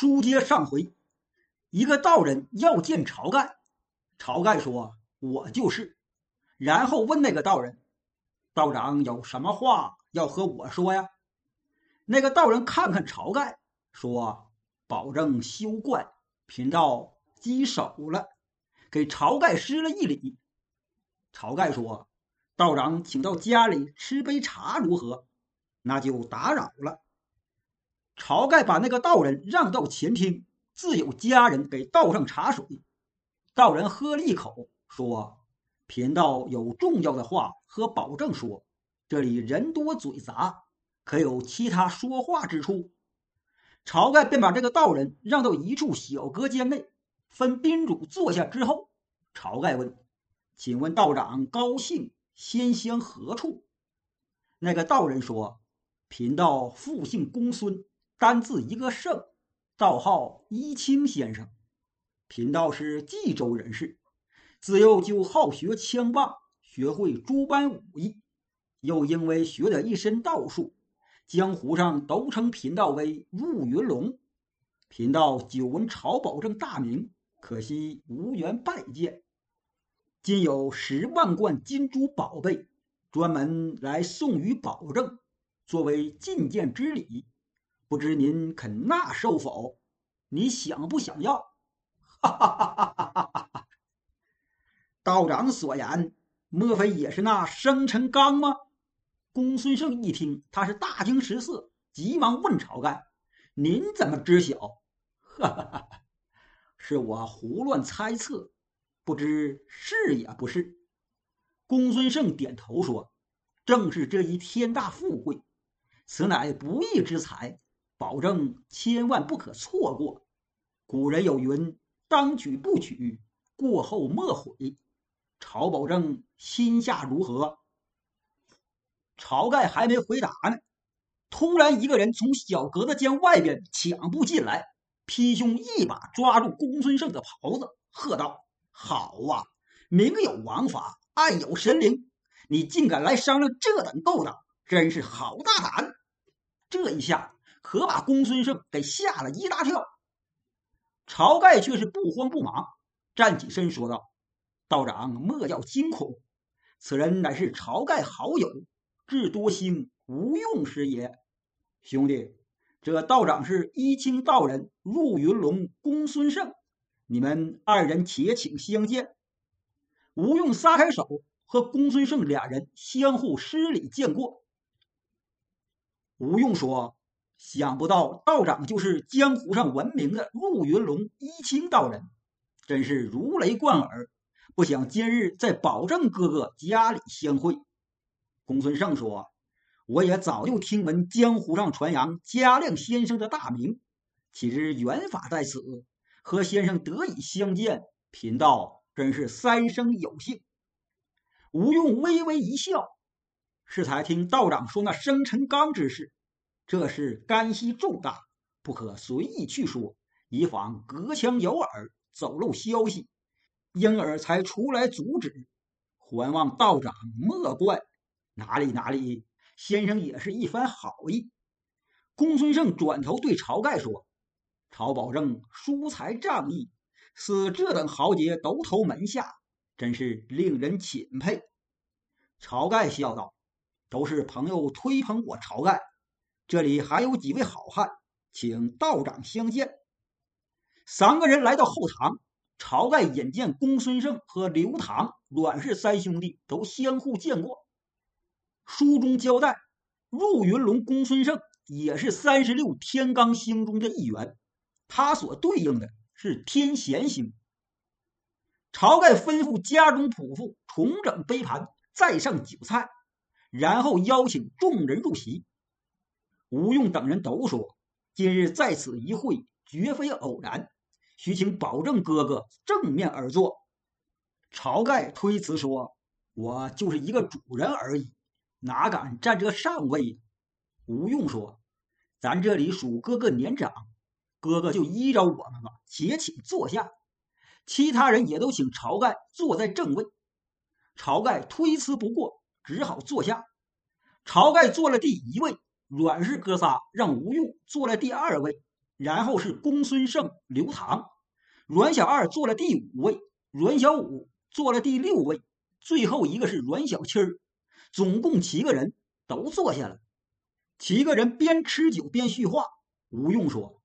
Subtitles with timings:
[0.00, 0.94] 书接上回，
[1.70, 3.56] 一个道人要见晁盖，
[4.16, 5.98] 晁盖说：“我就是。”
[6.56, 7.80] 然后问那个道人
[8.54, 11.10] ：“道长有什么话要和我说呀？”
[12.06, 13.58] 那个道人看看晁盖，
[13.90, 14.52] 说
[14.86, 16.08] ：“保证休观，
[16.46, 18.28] 贫道稽首了。”
[18.92, 20.38] 给晁盖施了一礼。
[21.32, 22.08] 晁盖说
[22.54, 25.26] ：“道长，请到家里吃杯茶如何？”
[25.82, 27.00] 那就打扰了。
[28.18, 32.82] 晁盖把那个道人让到前厅，自有家人给倒上茶水。
[33.54, 35.38] 道人喝了一口，说
[35.86, 38.64] ：“贫道有重要的话和保证说，
[39.08, 40.64] 这里人多嘴杂，
[41.04, 42.90] 可有其他说话之处？”
[43.86, 46.90] 晁盖便把这个道人让到一处小隔间内，
[47.30, 48.90] 分宾主坐下之后，
[49.34, 49.96] 晁盖问
[50.54, 53.64] ：“请问道长高姓，先乡何处？”
[54.60, 55.60] 那个道人说
[56.08, 57.84] ：“贫道复姓公孙。”
[58.18, 59.26] 单字一个圣，
[59.76, 61.48] 道号一清先生。
[62.26, 63.96] 贫道是冀州人士，
[64.60, 68.20] 自幼就好学枪棒，学会诸般武艺，
[68.80, 70.74] 又因为学得一身道术，
[71.28, 74.18] 江湖上都称贫道为入云龙。
[74.88, 79.22] 贫道久闻曹宝正大名，可惜无缘拜见。
[80.24, 82.66] 今有十万贯金珠宝贝，
[83.12, 85.20] 专门来送与保正，
[85.66, 87.24] 作为觐见之礼。
[87.88, 89.78] 不知您肯纳受否？
[90.28, 91.54] 你想不想要？
[92.20, 93.68] 哈哈哈哈哈哈！
[95.02, 96.14] 道长所言，
[96.50, 98.58] 莫非也是那生辰纲吗？
[99.32, 103.06] 公孙胜一听，他是大惊失色，急忙问晁盖
[103.54, 104.82] ：“您怎么知晓？”
[105.22, 106.02] 哈哈哈哈
[106.76, 108.50] 是我胡乱猜测，
[109.02, 110.76] 不知是也不是。
[111.66, 113.12] 公孙胜点头说
[113.64, 115.40] ：“正是这一天大富贵，
[116.04, 117.58] 此乃不义之财。”
[117.98, 120.24] 保证千万不可错过。
[120.86, 123.20] 古人有云：“当取不取，
[123.56, 124.78] 过后莫悔。”
[125.40, 127.58] 曹保正心下如何？
[129.16, 130.58] 晁盖还没回答呢，
[131.28, 134.66] 突然一个人从小格子间外边抢步进来，
[135.04, 139.44] 劈胸一把抓住公孙胜的袍子，喝道：“好啊，
[139.88, 142.10] 明有王法，暗有神灵，
[142.48, 145.94] 你竟敢来商量这等勾当，真是好大胆！”
[146.70, 147.34] 这一下。
[147.70, 149.84] 可把公孙胜给吓了一大跳，
[151.06, 152.66] 晁盖却是不慌不忙，
[153.14, 154.10] 站起身说道
[154.68, 156.18] ：“道长莫要惊恐，
[156.78, 158.62] 此人乃是晁盖好友，
[159.06, 161.18] 智多星吴用师也。
[161.82, 162.34] 兄弟，
[162.80, 166.54] 这道长是一清道人入云龙公孙胜，
[167.04, 169.14] 你们二人且请相见。”
[170.16, 174.42] 吴用撒开手，和公孙胜俩人相互施礼见过。
[176.16, 176.97] 吴用说。
[177.38, 182.02] 想不到道长就是江湖上闻名的陆云龙一清道人，
[182.66, 184.10] 真是如雷贯耳。
[184.56, 187.56] 不想今日在保正哥哥家里相会。
[188.44, 189.30] 公孙胜说
[189.86, 193.78] ：“我也早就听闻江湖上传扬嘉亮先生的大名，
[194.32, 195.84] 岂知缘法在此，
[196.22, 200.42] 和先生得以相见，贫道真是三生有幸。”
[201.52, 202.88] 吴用微微一笑，
[203.64, 206.12] 适才听道长说那生辰纲之事。
[206.68, 208.20] 这事干系重大，
[208.62, 209.96] 不可随意去说，
[210.28, 213.08] 以防隔墙有耳，走漏消息，
[213.72, 215.46] 因而才出来阻止。
[215.96, 217.80] 还望道长莫怪。
[218.34, 219.24] 哪里哪里，
[219.56, 221.30] 先生也是一番好意。
[222.14, 224.06] 公孙胜转头对晁盖说
[224.70, 226.70] ：“曹保正疏财仗义，
[227.14, 229.36] 似这等豪杰都投门下，
[229.78, 231.40] 真是令人钦佩。”
[232.42, 233.32] 晁盖笑道
[233.88, 235.80] ：“都是朋友推捧我，晁盖。”
[236.48, 237.90] 这里还有几位好汉，
[238.32, 239.74] 请道长相见。
[240.86, 242.18] 三个人来到后堂，
[242.58, 247.66] 晁盖引见公孙胜和刘唐、阮氏三兄弟都相互见过。
[248.64, 249.58] 书中交代，
[250.08, 254.34] 入云龙公孙胜也是三十六天罡星中的一员，
[254.88, 257.34] 他所对应的是天咸星。
[258.72, 262.88] 晁盖吩咐家中仆妇重整杯盘，再上酒菜，
[263.50, 265.44] 然后邀请众人入席。
[266.48, 267.76] 吴用等人都说
[268.14, 270.70] ：“今日在此一会，绝非偶然，
[271.16, 273.56] 须请保证哥哥正面而坐。”
[274.52, 275.96] 晁盖推辞说
[276.32, 278.12] ：“我就是一个主人而已，
[278.60, 280.18] 哪敢占这上位？”
[280.86, 281.60] 吴用说
[282.18, 283.72] ：“咱这里属哥哥年长，
[284.40, 286.90] 哥哥就依着我们吧，且请坐下。”
[287.66, 290.06] 其他人也都请晁盖坐在正位。
[290.96, 293.44] 晁盖推辞不过，只好坐下。
[294.24, 295.58] 晁盖坐了第一位。
[295.88, 298.60] 阮氏哥仨让吴用坐在第二位，
[298.98, 301.06] 然后是公孙胜、刘唐，
[301.66, 303.18] 阮小二坐了第五位，
[303.50, 305.42] 阮小五坐了第六位，
[305.80, 307.38] 最后一个是阮小七儿，
[307.90, 308.92] 总共七个人
[309.26, 309.98] 都坐下了。
[310.78, 312.64] 七个人边吃酒边叙话。
[313.08, 313.80] 吴用说：“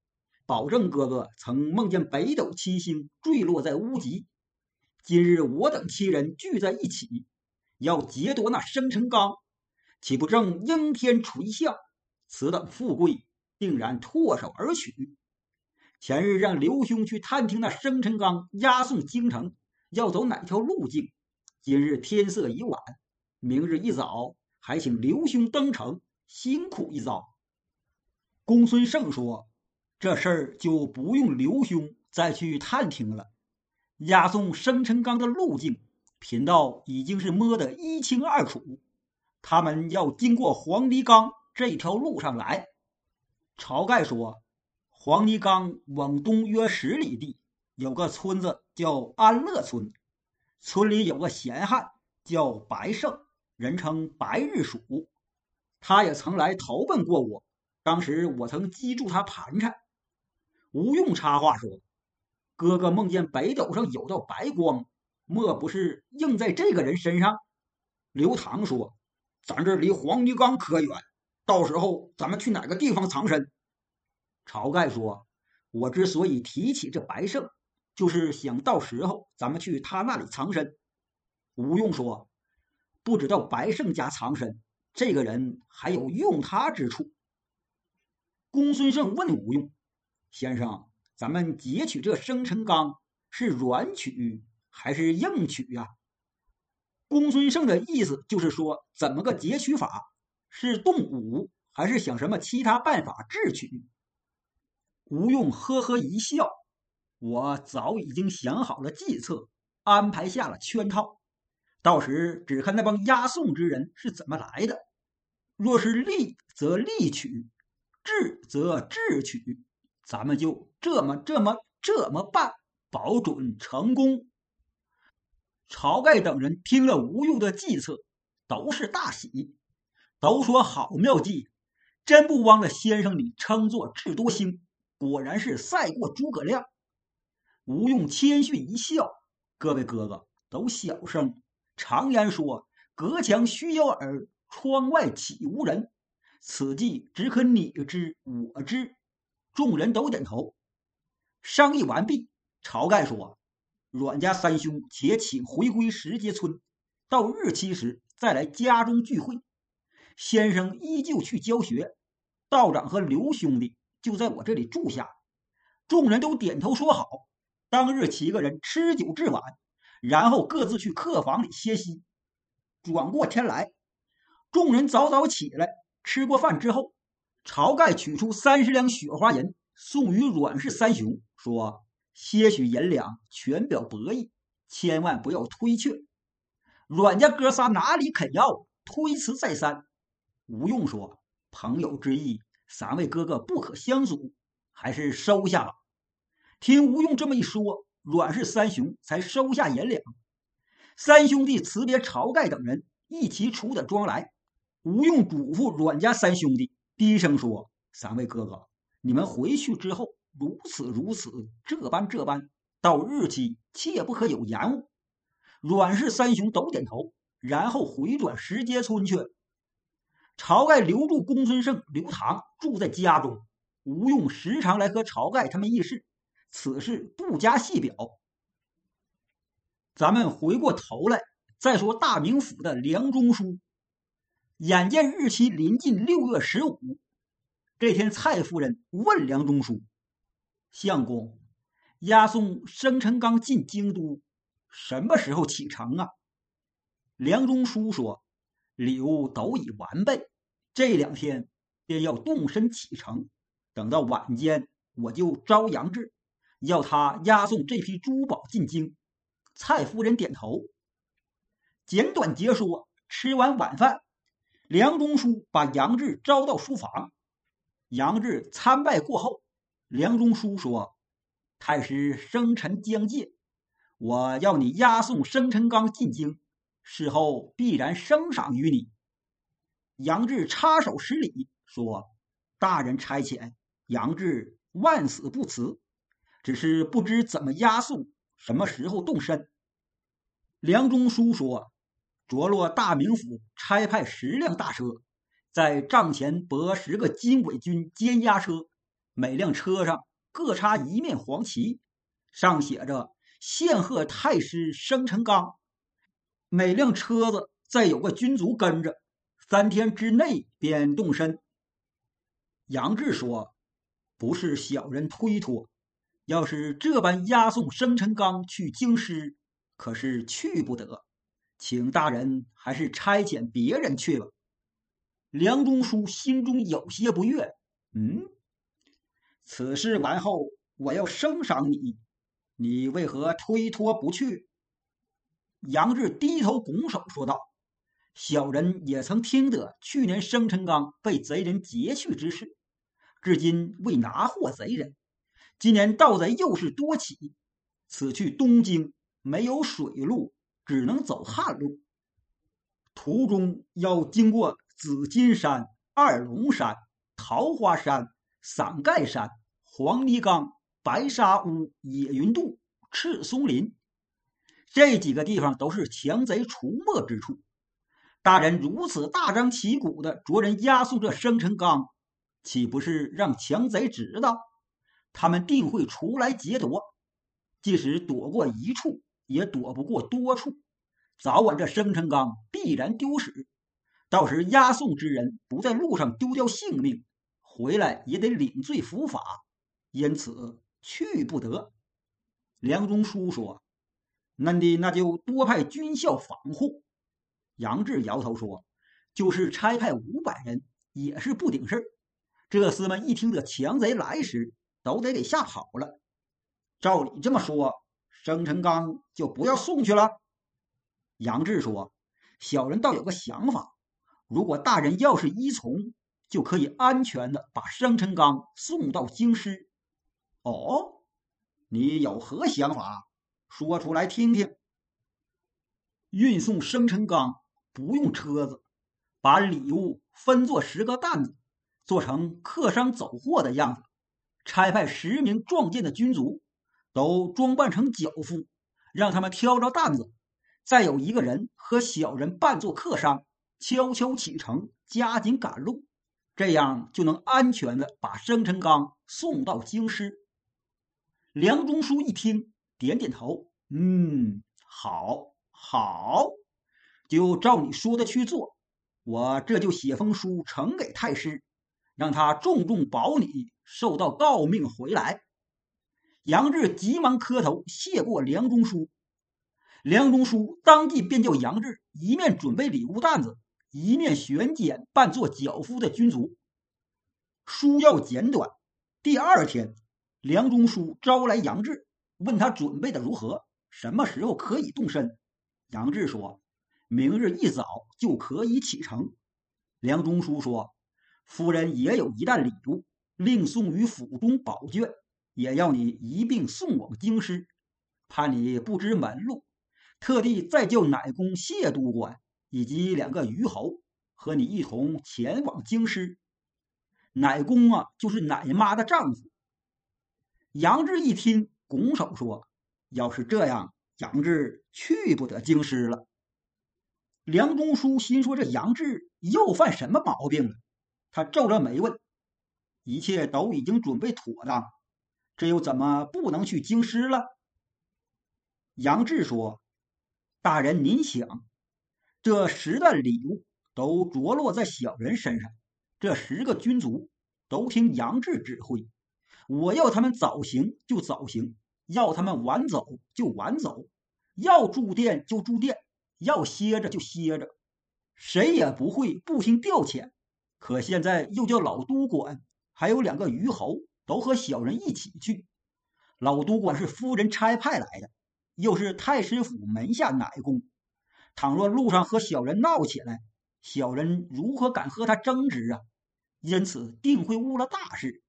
[0.46, 4.26] 保证哥哥曾梦见北斗七星坠落在乌集，
[5.06, 7.26] 今日我等七人聚在一起，
[7.78, 9.36] 要劫夺那生辰纲，
[10.02, 11.74] 岂不正应天垂象？
[12.28, 13.26] 此等富贵，
[13.58, 15.16] 定然唾手而取。
[16.00, 19.56] 前日让刘兄去探听那生辰纲押送京城
[19.90, 21.12] 要走哪条路径，
[21.62, 22.82] 今日天色已晚，
[23.40, 27.34] 明日一早还请刘兄登城，辛苦一遭。”
[28.46, 29.48] 公孙胜说
[30.00, 33.32] ：“这事儿就不用刘兄再去探听了。
[33.98, 35.80] 押送生辰纲的路径，
[36.20, 38.82] 贫道已经是摸得一清二楚。
[39.42, 42.68] 他们要经过黄泥冈这条路上来。”
[43.58, 44.42] 晁盖说
[44.90, 47.38] ：“黄泥冈往东约十里地，
[47.76, 49.94] 有个村子叫安乐村，
[50.60, 51.92] 村里有个闲汉
[52.24, 53.20] 叫白胜，
[53.56, 55.08] 人称白日鼠，
[55.80, 57.44] 他也曾来投奔过我。”
[57.84, 59.76] 当时我曾击住他盘缠，
[60.72, 61.70] 吴用插话说
[62.56, 64.86] ：“哥哥梦见北斗上有道白光，
[65.26, 67.38] 莫不是映在这个人身上？”
[68.14, 68.96] 刘唐说
[69.44, 70.98] ：“咱这离黄泥冈可远，
[71.46, 73.52] 到时候咱们去哪个地方藏身？”
[74.46, 75.28] 晁盖说
[75.72, 77.50] ：“我之所以提起这白胜，
[77.96, 80.78] 就是想到时候咱们去他那里藏身。”
[81.56, 82.30] 吴用说
[83.04, 84.62] ：“不知道白胜家藏身，
[84.94, 87.12] 这个人还有用他之处。”
[88.52, 89.72] 公孙胜问吴用
[90.30, 92.96] ：“先生，咱们截取这生辰纲
[93.30, 95.90] 是软取还是硬取呀？”
[97.08, 100.13] 公孙胜的意思就是说，怎么个截取法？
[100.56, 103.84] 是动武还是想什么其他办法智取？
[105.06, 106.48] 吴用呵呵一笑
[107.18, 109.50] ：“我早已经想好了计策，
[109.82, 111.20] 安排下了圈套，
[111.82, 114.78] 到时只看那帮押送之人是怎么来的。
[115.56, 117.50] 若是利，则利取。”
[118.06, 119.64] 智则智取，
[120.06, 122.54] 咱们就这么这么这么办，
[122.92, 124.28] 保准成功。
[125.68, 127.98] 晁盖等人听了吴用的计策，
[128.46, 129.56] 都是大喜，
[130.24, 131.50] 都说好妙计，
[132.06, 134.62] 真不枉了先生你称作智多星，
[134.98, 136.64] 果然是赛过诸葛亮。
[137.66, 139.12] 吴用谦逊一笑
[139.60, 141.42] ：“各位哥哥都小声，
[141.76, 142.66] 常言说，
[142.96, 145.92] 隔墙须有耳，窗外岂无人。”
[146.40, 148.96] 此计只可你知我知，
[149.54, 150.56] 众人都点头。
[151.42, 152.30] 商议完毕，
[152.64, 153.38] 晁盖说
[153.92, 156.62] ：“阮家三兄且请回归石碣村，
[157.10, 159.42] 到日期时再来家中聚会。
[160.18, 161.96] 先生依旧去教学，
[162.50, 165.10] 道长和刘兄弟就在我这里住下。”
[165.88, 167.08] 众人都点头说好。
[167.70, 169.42] 当日七个人吃酒至晚，
[170.02, 172.02] 然后各自去客房里歇息。
[172.84, 173.72] 转过天来，
[174.52, 175.70] 众人早早起来。
[176.04, 176.94] 吃过饭之后，
[177.46, 184.30] 晁盖取出三十两雪花银送与阮氏三雄，说：“些许银两全表博弈，
[184.68, 185.92] 千万不要推却。”
[186.88, 189.86] 阮家哥仨哪里肯要，推辞再三。
[190.48, 191.20] 吴用说
[191.52, 194.34] ：“朋友之意，三位哥哥不可相阻，
[194.72, 195.72] 还是收下吧。”
[196.60, 200.02] 听吴用这么一说，阮氏三雄才收下银两。
[200.98, 204.32] 三兄弟辞别晁盖等人，一起出的庄来。
[204.84, 208.68] 吴用嘱咐阮家三兄弟，低声说：“三位哥哥，
[209.02, 211.32] 你们回去之后如此如此，
[211.66, 212.50] 这般这般，
[212.82, 214.90] 到日期切不可有延误。”
[215.62, 219.16] 阮氏三雄都点头，然后回转石碣村去。
[220.38, 223.46] 晁盖留住公孙胜、刘唐住在家中，
[223.84, 226.06] 吴用时常来和晁盖他们议事，
[226.52, 227.96] 此事不加细表。
[229.96, 231.22] 咱们回过头来
[231.60, 233.60] 再说大名府的梁中书。
[234.58, 236.80] 眼见日期临近六月十五，
[237.80, 239.82] 这天蔡夫人问梁中书
[240.72, 241.38] ：“相公，
[242.00, 244.22] 押送生辰纲进京都，
[244.70, 246.08] 什么时候启程啊？”
[247.18, 248.23] 梁中书说
[248.76, 250.30] ：“礼物都已完备，
[250.74, 251.48] 这两天
[251.86, 253.30] 便要动身启程。
[253.74, 256.14] 等到晚间，我就招杨志，
[256.60, 258.96] 要他押送这批珠宝进京。”
[259.56, 260.64] 蔡夫人点头。
[261.86, 264.02] 简短结说，吃完晚饭。
[264.68, 267.12] 梁中书把杨志招到书房，
[267.90, 269.44] 杨志参拜过后，
[269.88, 270.96] 梁中书说
[271.60, 273.34] ：“太师生辰将届，
[273.98, 276.40] 我要你押送生辰纲进京，
[276.84, 278.90] 事后必然升赏于你。”
[279.98, 282.10] 杨志插手施礼说
[282.60, 283.54] ：“大人差遣，
[283.88, 285.80] 杨志万死不辞，
[286.44, 289.50] 只是不知怎么押送，什么时候动身。
[290.60, 291.72] 梁中书说
[292.28, 294.86] ：“着落大名府差派十辆大车，
[295.52, 298.68] 在帐前泊十个金尾军监押车，
[299.14, 301.80] 每辆车上各插一面黄旗，
[302.32, 305.56] 上写着‘献贺太师生辰纲’。
[306.56, 309.02] 每辆车子再有个军卒跟着，
[309.50, 311.40] 三天之内便动身。”
[312.70, 313.56] 杨志说
[314.20, 315.68] ：“不是小人推脱，
[316.26, 319.36] 要是这般押送生辰纲去京师，
[319.78, 321.04] 可是去不得，
[321.58, 324.28] 请大人还是差遣别人去吧。”
[325.34, 327.56] 梁中书心中有些不悦。
[327.94, 328.30] 嗯，
[329.44, 331.98] 此事完后，我要升赏你，
[332.56, 334.48] 你为何推脱不去？
[335.68, 337.40] 杨志低头拱手说道
[338.14, 342.56] ：“小人也曾听得去年生辰纲被贼人劫去之事。”
[343.22, 344.96] 至今未拿获贼人，
[345.58, 347.34] 今年盗贼又是多起，
[347.88, 350.34] 此去东京没有水路，
[350.66, 351.80] 只能走旱路。
[352.94, 356.76] 途中要经过紫金山、二龙山、
[357.16, 358.10] 桃花山、
[358.42, 359.30] 伞盖山、
[359.64, 360.52] 黄泥冈、
[360.84, 362.60] 白沙屋、野云渡、
[362.92, 363.74] 赤松林，
[364.74, 367.40] 这几个地方都是强贼出没之处。
[368.24, 371.86] 大人如此大张旗鼓的着人押送这生辰纲。
[372.42, 374.40] 岂不是让强贼知道，
[375.14, 376.82] 他们定会出来劫夺？
[377.62, 380.58] 即使躲过一处，也躲不过多处。
[381.20, 383.48] 早晚这生辰纲必然丢失。
[384.10, 387.06] 到时押送之人不在路上丢掉性命，
[387.42, 389.22] 回来也得领罪伏法，
[389.92, 391.72] 因此去不得。
[392.60, 393.63] 梁中书说
[394.38, 396.84] ：“恁的那就多派军校防护。”
[397.58, 398.66] 杨志摇头说
[399.14, 401.84] ：“就是差派五百人，也是不顶事儿。”
[402.50, 406.00] 这厮们一听这强贼来时，都得给吓跑了。
[406.80, 407.74] 照你这么说，
[408.10, 410.20] 生辰纲就不要送去了。
[411.18, 411.94] 杨志说
[412.40, 413.76] ：“小人倒有个想法，
[414.28, 415.94] 如果大人要是依从，
[416.28, 419.70] 就可以安全的把生辰纲送到京师。”
[420.44, 421.02] 哦，
[421.70, 423.08] 你有何想法？
[423.56, 424.56] 说出来听听。
[426.10, 427.42] 运送生辰纲
[427.72, 428.64] 不用车子，
[429.22, 431.36] 把礼物分作十个担子。
[431.86, 433.84] 做成客商走货的样子，
[434.44, 436.42] 差派十名壮健的军卒，
[436.94, 438.48] 都装扮成脚夫，
[438.92, 440.12] 让他们挑着担子，
[440.64, 443.24] 再有一个人和小人扮作客商，
[443.60, 445.86] 悄悄启程，加紧赶路，
[446.36, 450.26] 这样就能安全的把生辰纲送到京师。
[451.34, 452.53] 梁中书一听，
[452.84, 456.32] 点点头，嗯，好，好，
[457.08, 458.58] 就照你说的去做，
[459.06, 461.42] 我这就写封书呈给太师。
[461.96, 465.22] 让他重重保你受到诰命回来。
[466.24, 468.90] 杨志急忙磕头谢过梁中书，
[469.82, 473.38] 梁中书当即便叫杨志一面准备礼物担子，
[473.72, 476.36] 一面选拣扮作脚夫的军卒。
[477.46, 478.50] 书要简短。
[479.02, 479.74] 第二天，
[480.20, 481.86] 梁中书招来杨志，
[482.26, 485.18] 问他准备的如何，什么时候可以动身。
[485.70, 486.42] 杨志说
[486.88, 487.66] ：“明日一早
[487.98, 489.14] 就可以启程。”
[489.80, 490.74] 梁中书说。
[491.26, 492.84] 夫人也有一担礼物，
[493.16, 494.92] 另送于府中宝卷，
[495.34, 497.48] 也要你一并送往京师。
[498.10, 499.46] 怕你不知门路，
[500.02, 503.80] 特地再叫乃公谢督官以及两个虞侯
[504.16, 506.18] 和你一同前往京师。
[507.14, 509.22] 乃公啊，就是奶妈的丈夫。
[510.52, 512.48] 杨志一听，拱手说
[512.90, 516.06] ：“要是这样，杨志去不得京师了。”
[517.26, 520.56] 梁中书心说：“这杨志又犯什么毛病了？”
[521.10, 522.00] 他皱着眉问
[522.86, 524.66] ：“一切都已经准备妥当，
[525.36, 527.26] 这又怎么不能去京师了？”
[528.76, 529.60] 杨志说
[530.44, 531.44] ：“大人，您想，
[532.22, 535.52] 这十担礼物都着落在小人身上，
[536.00, 537.10] 这十个军卒
[537.48, 538.88] 都听杨志指挥，
[539.48, 543.86] 我要他们早行就早行，要他们晚走就晚走，
[544.36, 545.78] 要住店就住店，
[546.18, 547.48] 要歇着就歇着，
[548.16, 550.12] 谁也不会不听调遣。”
[550.60, 555.46] 可现在又叫老都管，还有两个虞侯都和小人一起去。
[556.20, 558.10] 老都管是夫人差派来的，
[558.56, 560.62] 又是太师府门下奶公。
[561.36, 563.20] 倘若路上和小人闹起来，
[563.62, 565.82] 小人如何敢和他争执啊？
[566.40, 568.24] 因此定会误了大事，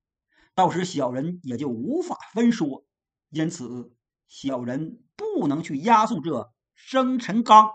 [0.56, 2.84] 到时小人也就无法分说。
[3.34, 3.90] 因此，
[4.28, 7.68] 小人不能去押送这生辰纲。